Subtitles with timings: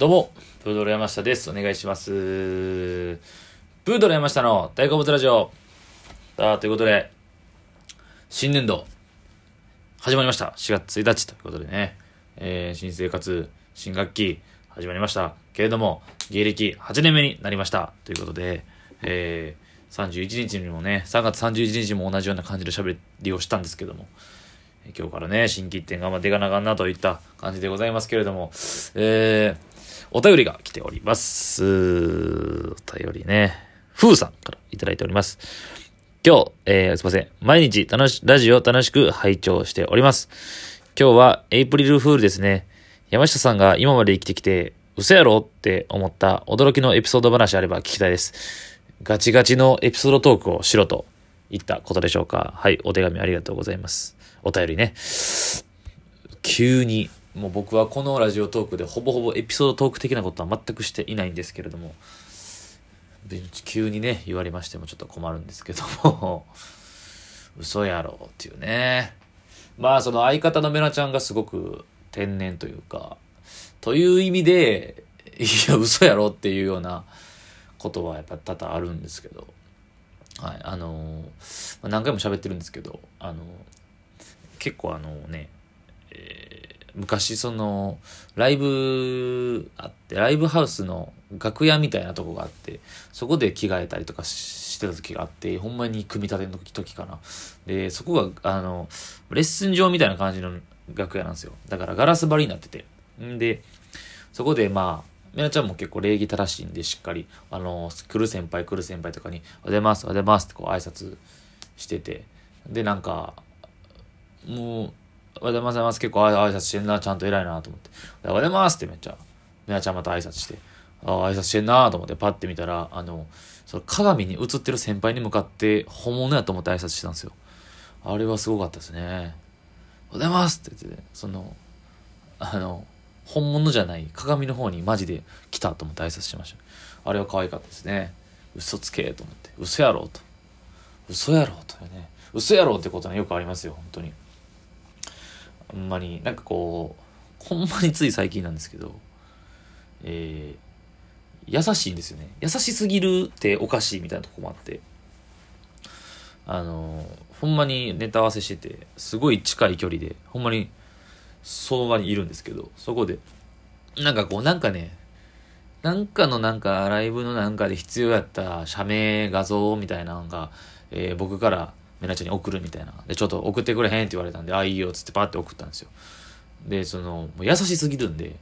[0.00, 0.32] どうも、
[0.64, 1.50] プードル山下です。
[1.50, 2.10] お願いします。
[2.10, 5.50] プードル山下の大好物ラジオ。
[6.38, 7.12] さあ、ということで、
[8.30, 8.86] 新年度、
[10.00, 10.54] 始まりました。
[10.56, 11.98] 4月1日ということでね、
[12.38, 14.40] えー、新生活、新学期、
[14.70, 15.34] 始まりました。
[15.52, 17.92] けれども、芸歴8年目になりました。
[18.06, 18.64] ということで、
[19.02, 24.08] えー、31日にもね、3月31日も同じような感じで喋りをしたんですけども、
[24.98, 28.50] 今日からね、新規一点頑張っていかなあかんなといった感じでございますけれども、
[28.94, 29.69] えー、
[30.12, 31.64] お便りが来ております。
[31.64, 33.54] お便りね、
[33.92, 35.38] ふうさんからいただいております。
[36.26, 37.28] 今日、えー、すいません。
[37.40, 40.28] 毎日楽し、ラジオ楽しく拝聴しております。
[40.98, 42.66] 今日はエイプリルフールですね。
[43.10, 48.34] 山下さんが今まで生きてきて、嘘やろって思った驚きのエピソード話あれば聞きたいです。
[49.02, 51.06] ガチガチのエピソードトークをしろと
[51.50, 52.52] 言ったことでしょうか。
[52.56, 54.16] はい、お手紙ありがとうございます。
[54.42, 54.92] お便りね。
[56.42, 61.94] 急に、もう僕はこのラジオトークでほぼほぼエピソードトーク的なことは全くしていないんですけれども、
[63.64, 66.46] 急にね、言われましてもちょっと困るんですけども、
[67.58, 69.14] 嘘やろっていうね。
[69.78, 73.16] まあその相方のメナちゃんがすごく天然というか、
[73.80, 75.04] という意味で、
[75.38, 77.04] いや、嘘やろっていうような
[77.78, 79.46] ことはやっぱ多々あるんですけど、
[80.38, 83.42] はい、あのー何回も喋ってるんですけど、あの
[84.58, 85.48] 結構あのね、
[86.94, 87.98] 昔その
[88.34, 92.80] ライブあってライブハウスの楽屋みたいなとこがあって
[93.12, 97.18] そこで着替えたりとかしてた時があってほんまに組み立ての時かな。
[97.66, 98.88] でそこがあの
[99.30, 100.52] レッスン場みたいな感じの
[100.94, 101.52] 楽屋なんですよ。
[101.68, 102.84] だからガラス張りになってて。
[103.22, 103.62] んで
[104.32, 111.16] そこでまあメナちゃんも結構礼儀正しいんでしっかりあの来る先輩来る先輩とかに「おはようございますおはようございます」ってこう挨拶
[111.76, 112.24] してて。
[112.68, 113.34] でなんか
[114.46, 114.92] もう、
[115.38, 117.90] おはようございます、結構あ挨拶してんな、ちゃんと偉いなと思って。
[118.24, 119.16] おはようございますってめっちゃ、
[119.66, 120.58] めなちゃんまた挨拶して、
[121.04, 123.26] ああ挨拶してんなと思ってパッて見たら、あの、
[123.64, 127.32] その鏡に映ってる先輩に向かって本物やと思って挨拶したんですよ。
[128.04, 129.00] あれはすごかったですね。
[129.00, 131.54] おはようございますって言って、その、
[132.40, 132.84] あの、
[133.26, 136.54] 本物じゃない鏡の方にマジで来たと思って挨拶しまし
[137.04, 137.08] た。
[137.08, 138.12] あれは可愛かったですね。
[138.56, 139.50] 嘘つけと思って。
[139.58, 140.20] 嘘やろうと。
[141.08, 142.08] 嘘やろうというね。
[142.32, 144.12] 嘘やろうってことはよくありますよ、本当に。
[145.72, 148.94] ほんまに、なんかこう、ほんまについ最近なんですけど、
[150.04, 152.28] えー、優しいんですよね。
[152.40, 154.80] 優しすぎるっておかしいみたいなとこもあって、
[156.46, 157.04] あの、
[157.40, 160.68] ほんまにネタ合わせしてて、すごい近い距離で、ほんまに、
[161.42, 163.18] その場にいるんですけど、そこで、
[163.96, 164.96] なんかこう、なんかね、
[165.82, 170.50] なんかのなんかライブのなんかで必要やった社名画像みたいなのが、
[170.90, 172.92] えー僕からメナちゃんに送るみたいな。
[173.06, 175.90] で、ちょっと送ってくれへんって言われたんで、あ、いいよっつってパッて送ったんですよ。
[176.66, 178.36] で、その、もう優しすぎるんで、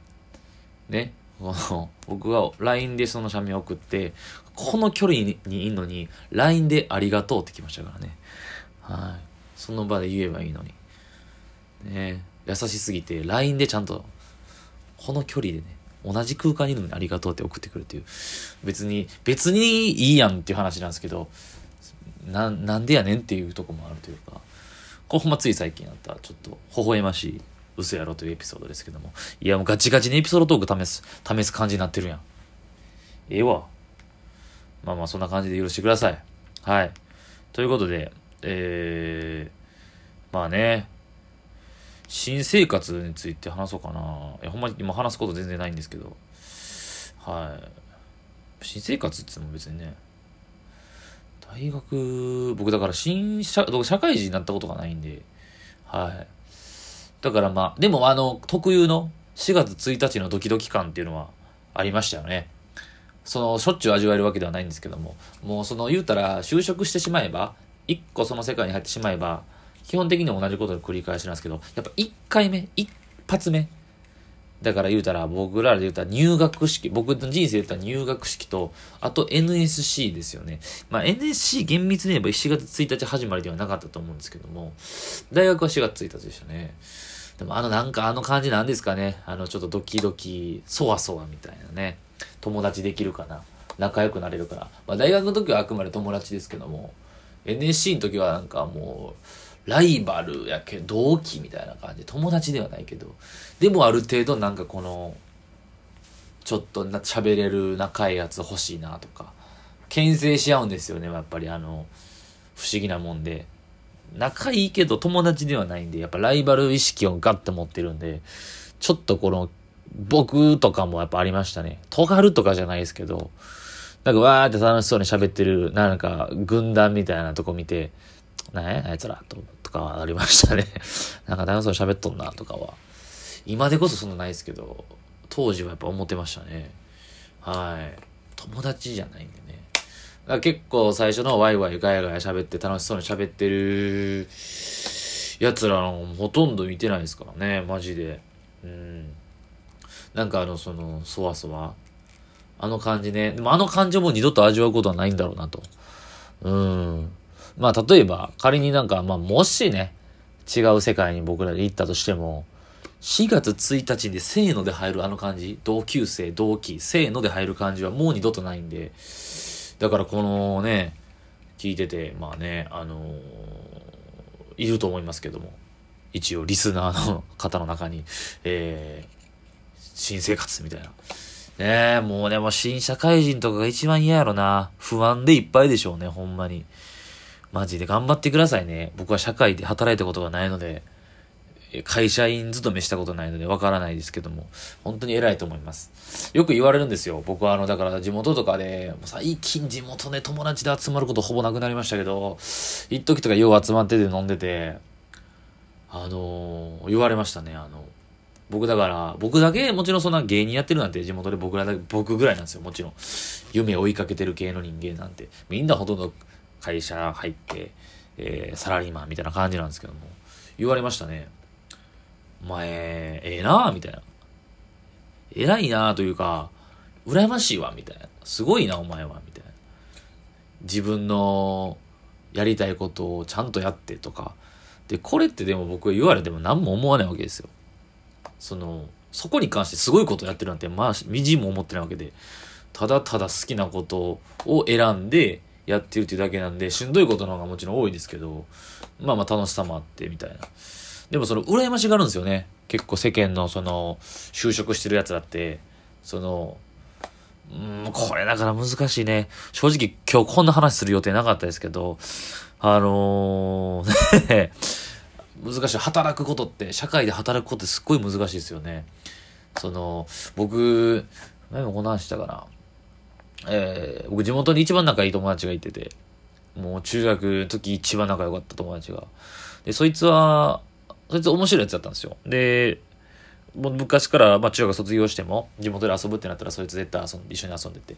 [0.89, 4.13] ね、この僕が LINE でその写メ送って、
[4.55, 8.17] この距離にいんのに、LINE でありがとうって来ましたからね。
[8.81, 9.21] はい。
[9.55, 10.73] その場で言えばいいのに。
[11.85, 14.03] ね優しすぎて、LINE でちゃんと、
[14.97, 15.65] この距離でね、
[16.03, 18.03] 同じ空間にいるのにありがとうって送ってくるっていう。
[18.63, 21.29] 別に、別にいいやんっていう話なんですけど、
[22.25, 24.41] な、なんでやねんっていうとこもあるというか、
[25.07, 27.41] これほんまつい最近あった、ちょっと微笑ましい
[27.77, 29.11] 嘘やろというエピソードですけども。
[29.41, 32.19] いや、もうガチガチにエピソードトーク試す、試す感じになってるやん。
[33.29, 33.65] ええわ。
[34.83, 36.23] まあまあ、そんな感じで許してください。
[36.61, 36.91] はい。
[37.53, 40.87] ということで、えー、まあね、
[42.07, 44.35] 新生活について話そうかな。
[44.41, 46.15] いや、ほんまに今話すこと全然ないんですけど、
[47.19, 47.59] は
[48.61, 48.65] い。
[48.65, 49.93] 新生活って言っても別にね、
[51.51, 55.23] 大学、僕だから新社、社会人になったことがないんで、
[55.85, 56.27] はい。
[57.21, 61.27] だからまあ、でもあの、特有の4月1日のドキドキ感っていうのは
[61.73, 62.47] ありましたよね。
[63.25, 67.55] その、しょっちゅう味わえるわけではないんですけども、もうその言うたら就職してしまえば、
[67.87, 69.41] 一個その世界に入ってしまえば、
[69.87, 72.89] 基本的に同じことの繰り返しなんですけど、やっぱ1回目、一
[73.27, 73.67] 発目、
[74.61, 80.59] だから言うたら、僕らで言うたら入学式、僕の人生で言ったら入学式と、あと NSC ですよね。
[80.89, 84.73] まあ NSC 厳密に言えば4月1日始まりではなかったと思うんですけども、
[85.31, 86.73] 大学は4月1日でしたね。
[87.37, 89.21] でもあのなんかあの感じなんですかね。
[89.25, 91.97] あのちょっとドキドキ、そわそわみたいなね。
[92.41, 93.43] 友達できるかな。
[93.77, 94.67] 仲良くなれるかな。
[94.87, 96.91] まあ大学の時はあくまで友達ですけども、
[97.45, 99.23] NSC の時はなんかもう、
[99.69, 102.03] ライバルやけど、同期みたいな感じ。
[102.05, 103.15] 友達ではないけど。
[103.59, 105.15] でもある程度なんかこの、
[106.43, 109.31] ちょっとな喋れる仲いいやつ欲しいなとか、
[109.87, 111.85] 牽制し合うんですよね、やっぱりあの、
[112.55, 113.45] 不思議なもんで。
[114.17, 118.21] 仲いいけど友達ではないんで、やっぱライバル意識をガッて持ってるんで、
[118.79, 119.49] ちょっとこの、
[119.93, 121.79] 僕とかもやっぱありましたね。
[121.89, 123.29] 尖るとかじゃないですけど、
[124.03, 127.91] なんかわーって楽しそうに喋ってる、なんか軍団みたいなとこ見て、
[128.53, 130.65] なんやあいつらと思っ、とかはありましたね。
[131.27, 132.73] なんか楽しそうに喋っとんなとかは。
[133.45, 134.83] 今でこそそんなないですけど、
[135.29, 136.71] 当時はやっぱ思ってましたね。
[137.39, 137.99] はい。
[138.35, 139.59] 友達じゃないんでね。
[139.73, 139.85] だか
[140.35, 144.27] ら結構最初のワイワイガヤガヤ喋って楽しそうに喋ってる
[145.39, 148.19] 奴らのほとんど見てないですからね、マジで。
[148.63, 149.13] うん。
[150.13, 151.73] なんかあの、その、そわそわ。
[152.57, 153.31] あの感じね。
[153.31, 155.63] でもあの感情も二度と味わうことはないんだろうなと。
[156.41, 157.11] うん。
[157.59, 159.93] まあ例えば、仮になんか、まあもしね、
[160.55, 162.45] 違う世界に僕らで行ったとしても、
[163.01, 168.91] 4月1日でせーので入るあの感じ、同級生、同期、せーので入る感じはもう二度とないんで、
[169.77, 170.95] だからこのね、
[171.57, 173.13] 聞いてて、まあね、あのー、
[174.57, 175.51] いると思いますけども、
[176.13, 178.03] 一応リスナーの方の中に、
[178.43, 180.85] えー、新生活みたいな。
[180.85, 184.71] ねえ、もうね、も新社会人とかが一番嫌やろな。
[184.77, 186.65] 不安でいっぱいでしょうね、ほんまに。
[187.51, 188.91] マジで頑張ってくださいね。
[188.97, 190.83] 僕は社会で働いたことがないので、
[191.83, 194.47] 会社員勤めしたことないのでわからないですけども、
[194.83, 196.31] 本当に偉いと思います。
[196.33, 197.21] よく言われるんですよ。
[197.25, 202.37] 僕はあの、だから地元とかで、最近地元で友達で集まることほぼなくなりましたけど、
[202.89, 204.77] 一時とかよう集まってて飲んでて、
[205.91, 207.55] あのー、言われましたね。
[207.55, 207.85] あの、
[208.49, 212.61] 僕だから、僕だけもちろんそんな芸人やってるなんて地元で僕らだけ、僕ぐらいなんですよ。
[212.61, 212.93] もちろん。
[213.53, 215.29] 夢追いかけてる系の人間なんて。
[215.49, 216.13] みんなほとんど
[216.61, 217.71] 会社入って、
[218.17, 219.99] えー、サラリーマンみたいな感じなんですけども。
[220.59, 221.29] 言われましたね。
[222.43, 224.01] お前、ええなみたいな。
[225.33, 226.49] 偉いなというか、
[227.07, 228.07] 羨ましいわ、みたいな。
[228.23, 229.51] すごいな、お前は、みたいな。
[230.61, 231.77] 自分の
[232.33, 234.33] やりたいことをちゃんとやってとか。
[234.89, 237.49] で、これってでも僕言われても何も思わないわけですよ。
[238.37, 242.11] その、そこに関してすごいことやってるなんて、まあ、みじんも思ってないわけで、
[242.73, 248.45] ただただ好きなことを選んでやってるっていうだけなんで、しんどいことの方がもちろん多いですけど、
[248.99, 250.37] まあまあ楽しさもあって、みたいな。
[251.11, 252.47] でもその、羨ましがあるんですよね。
[252.67, 255.59] 結構世間のその、就職してるやつだって、
[256.03, 256.57] その、
[257.51, 257.55] う
[257.89, 259.29] ん、これだから難しいね。
[259.51, 261.99] 正直今日こんな話する予定なかったですけど、
[262.59, 264.51] あのー、ね、
[265.43, 265.77] 難しい。
[265.77, 268.85] 働くことって、社会で働くことってすっごい難しいですよね。
[269.57, 271.05] その、僕、
[271.51, 272.45] 何もこの話したかな。
[273.47, 275.91] えー、僕地元に一番仲いい友達がいてて、
[276.55, 279.05] もう中学の時一番仲良かった友達が。
[279.65, 280.61] で、そいつは、
[281.09, 282.17] そいつ面白いやつだったんですよ。
[282.25, 282.79] で、
[283.55, 287.95] もう昔から、まあ中学卒業しても、地元で遊ぶってなったらそいつ絶対遊んで、一緒に遊んでて。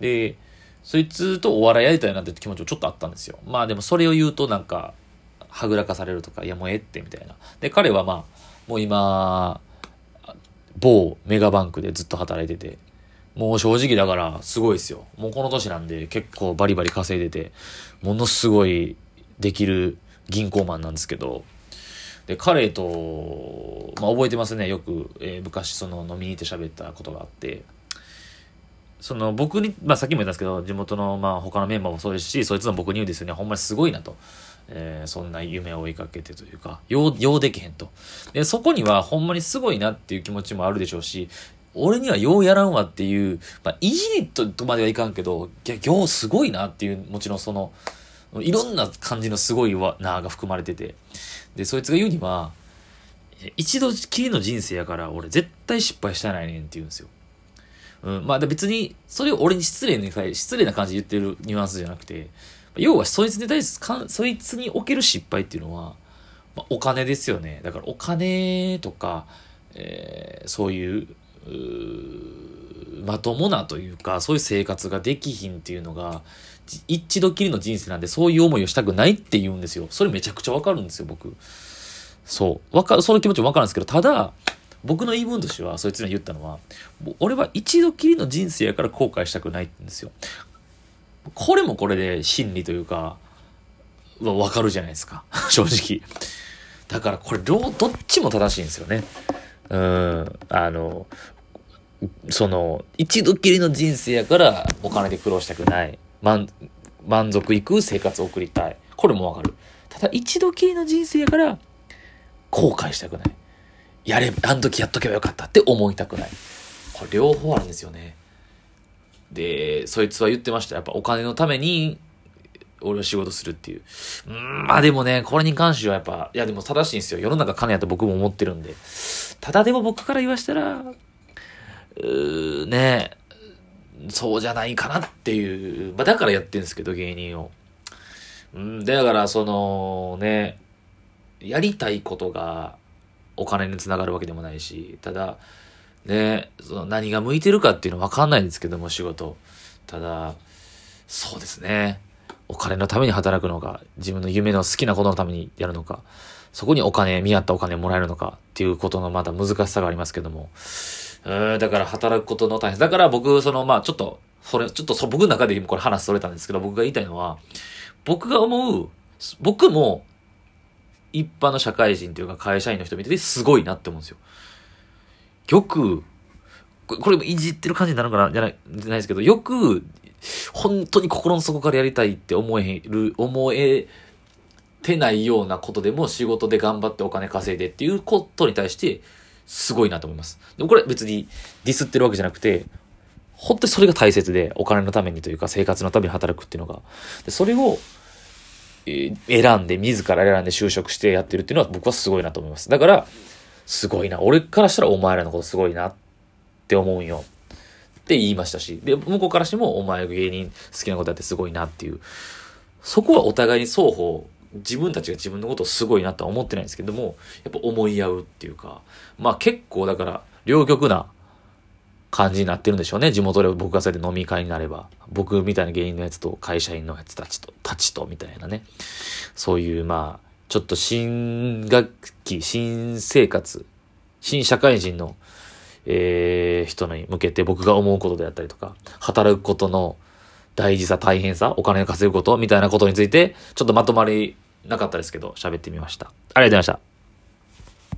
[0.00, 0.36] で、
[0.82, 3.38] そいつとお笑いやりたいなって気持ちもちょっとあったんですよ。
[3.46, 4.94] まあでもそれを言うとなんか、
[5.48, 7.34] はぐらかされるとか、いやもうええってみたいな。
[7.60, 8.24] で、彼はまあ、
[8.66, 9.60] もう今、
[10.78, 12.78] 某メガバンクでずっと働いてて、
[13.34, 15.06] もう正直だからすごいですよ。
[15.16, 17.52] もうこの年なんで結構バリバリ稼いでて、
[18.02, 18.96] ものすごい
[19.38, 19.98] できる
[20.28, 21.44] 銀行マンなんですけど、
[22.26, 24.68] で、彼と、まあ覚えてますね。
[24.68, 27.62] よく、えー、昔その飲みに行って喋ったことがあって、
[29.00, 34.16] その僕に、まあさっきも言ったんですけど、地元のまあ他のメンバーもそうですし、そいつも僕に言うんですよね、ほんまにすごいなと。
[34.72, 37.90] えー、そんな夢を追いかけてというか、よう、ようできへんと。
[38.32, 41.28] で、そこにはほんまにすごいなっていう気持ちもあるでしょうし、
[41.74, 47.72] 俺にはようやらんわっていう、まあ、いじりとまではいかんけど、いや、ようすごいなっていう、もちろんその、
[48.38, 50.94] いろんな感じのすごいわなが含まれてて。
[51.56, 52.52] で、そいつが言うには、
[53.56, 57.08] 一度きりの人生やから俺絶対失敗したないねんって言うんですよ。
[58.02, 62.28] うん、まあ別に、それを俺に失礼に、失礼な感じで言ってるニュアンスじゃなくて、
[62.76, 65.94] 要はそいつに対する、そいつにおける失敗っていうのは、
[66.56, 67.60] まあ、お金ですよね。
[67.62, 69.26] だからお金とか、
[69.74, 71.08] えー、そういう
[73.04, 76.22] まともなというか、そういう生活ができひんっていうのが、
[76.86, 79.88] 一度きりの人生なんでそういう思いをしたくないって言うんですよ。
[79.90, 81.34] それめちゃくちゃわかるんですよ、僕。
[82.24, 82.76] そう。
[82.76, 84.32] わかる、その気持ちもわかるんですけど、ただ、
[84.84, 86.58] 僕の言い分としては、そいつに言ったのは、
[87.18, 90.10] 俺は一度きりの人生やから後悔したくないって言うんですよ。
[91.34, 93.16] これもこれで真理というか、
[94.20, 95.24] わかるじゃないですか。
[95.50, 96.02] 正直。
[96.88, 99.04] だからこれ両、どっちも正しいんですよね。
[99.70, 100.38] うん。
[100.48, 101.06] あの、
[102.28, 105.98] その、一度きりの人生やからお金で苦労したくない。
[106.22, 106.48] 満、
[107.06, 108.76] 満足いく生活を送りたい。
[108.96, 109.54] これもわかる。
[109.88, 111.58] ただ一度きりの人生やから
[112.50, 113.30] 後悔したくない。
[114.04, 116.30] やれ、あの時やっとけばよかったって思いたくない。
[116.92, 118.16] これ両方あるんですよね。
[119.30, 120.74] で、そいつは言ってました。
[120.74, 121.98] やっぱお金のために
[122.80, 123.82] 俺は仕事するっていう。
[124.28, 127.20] うん、まあでもね、これに関してはやっぱ、いやでも正しいんですよ。
[127.20, 128.74] 世の中金やと僕も思ってるんで。
[129.40, 133.10] ただでも僕から言わしたら、うーね、
[134.08, 137.50] そうじゃないかなっていう、まあだからやってるんですけど、芸人を。
[138.54, 140.58] うん、だからそのね、
[141.40, 142.76] やりたいことが
[143.36, 145.38] お金につながるわけでもないし、ただ、
[146.04, 149.36] ね、その何が向いてるかっていうのは分かんないんですけども、仕事。
[149.86, 150.34] ただ、
[151.06, 152.00] そうですね。
[152.50, 156.00] お金のために働くのか、自分の夢の好きなことのためにやるのか、
[156.52, 160.50] そこにお金、見合ったお金もらえるのかっていうことのまた難しさがありますけども。
[161.24, 162.80] うん、だから働くことの大変。
[162.80, 167.38] だから僕、その、まあちょっと、それ、ちょっとそ僕の中で今これ話それたんですけど、僕が言いたいのは、
[168.04, 168.88] 僕が思う、
[169.40, 170.04] 僕も、
[171.12, 174.16] 一般の社会人というか会社員の人見ててすごいなって思うんですよ。
[175.50, 176.04] よく、
[176.86, 178.32] これこれいじってる感じになるのかな？
[178.32, 179.84] じゃない、じゃないですけど、よく、
[180.52, 183.88] 本当に心の底からやりたいって思える、思え
[184.82, 189.00] てないようなことでも仕事で頑張ってお金稼いでっていうことに対して、
[189.46, 190.38] すごいなと思います。
[190.56, 191.28] でもこれ別に
[191.64, 192.66] ディスってるわけじゃなくて、
[193.34, 196.80] 本当にそれが大切で、お金のためにというか生活のために働くっていうのが。
[197.24, 197.78] でそれを、
[198.86, 202.68] えー選んで、自ら選んで就職してやってるっていうのは僕はすごいなと思います。
[202.68, 203.06] だから、
[203.66, 204.20] すごいな。
[204.20, 205.94] 俺からしたらお前らのことすごいなっ
[206.68, 207.24] て思うよ。
[208.10, 212.00] って言いましたし、で、向こうからしてもお前芸人好きなことやってすごいなっていう。
[212.82, 217.14] そこはお互いに双方、自分たちが自分のことをすごいなとは思ってないんですけども、
[217.44, 218.80] やっぱ思い合うっていうか、
[219.16, 221.06] まあ結構だから、両極な
[222.10, 223.12] 感じになってるんでしょうね。
[223.12, 224.88] 地元で僕がそうやって飲み会になれば。
[225.08, 228.64] 僕みたいな芸人のやつと会社員のやつたちと、たちと、みたいなね。
[229.36, 231.92] そういう、まあ、ちょっと新学
[232.24, 233.64] 期、新生活、
[234.20, 235.14] 新社会人の、
[235.86, 239.96] えー、人に向けて僕が思うことであったりとか、働くことの
[240.56, 246.06] 大事さ、大変さ、お金を稼ぐことみたいなことについて、ちょっとまとまりなかったですけど、喋ってみました。
[246.06, 246.89] ありがとうございました。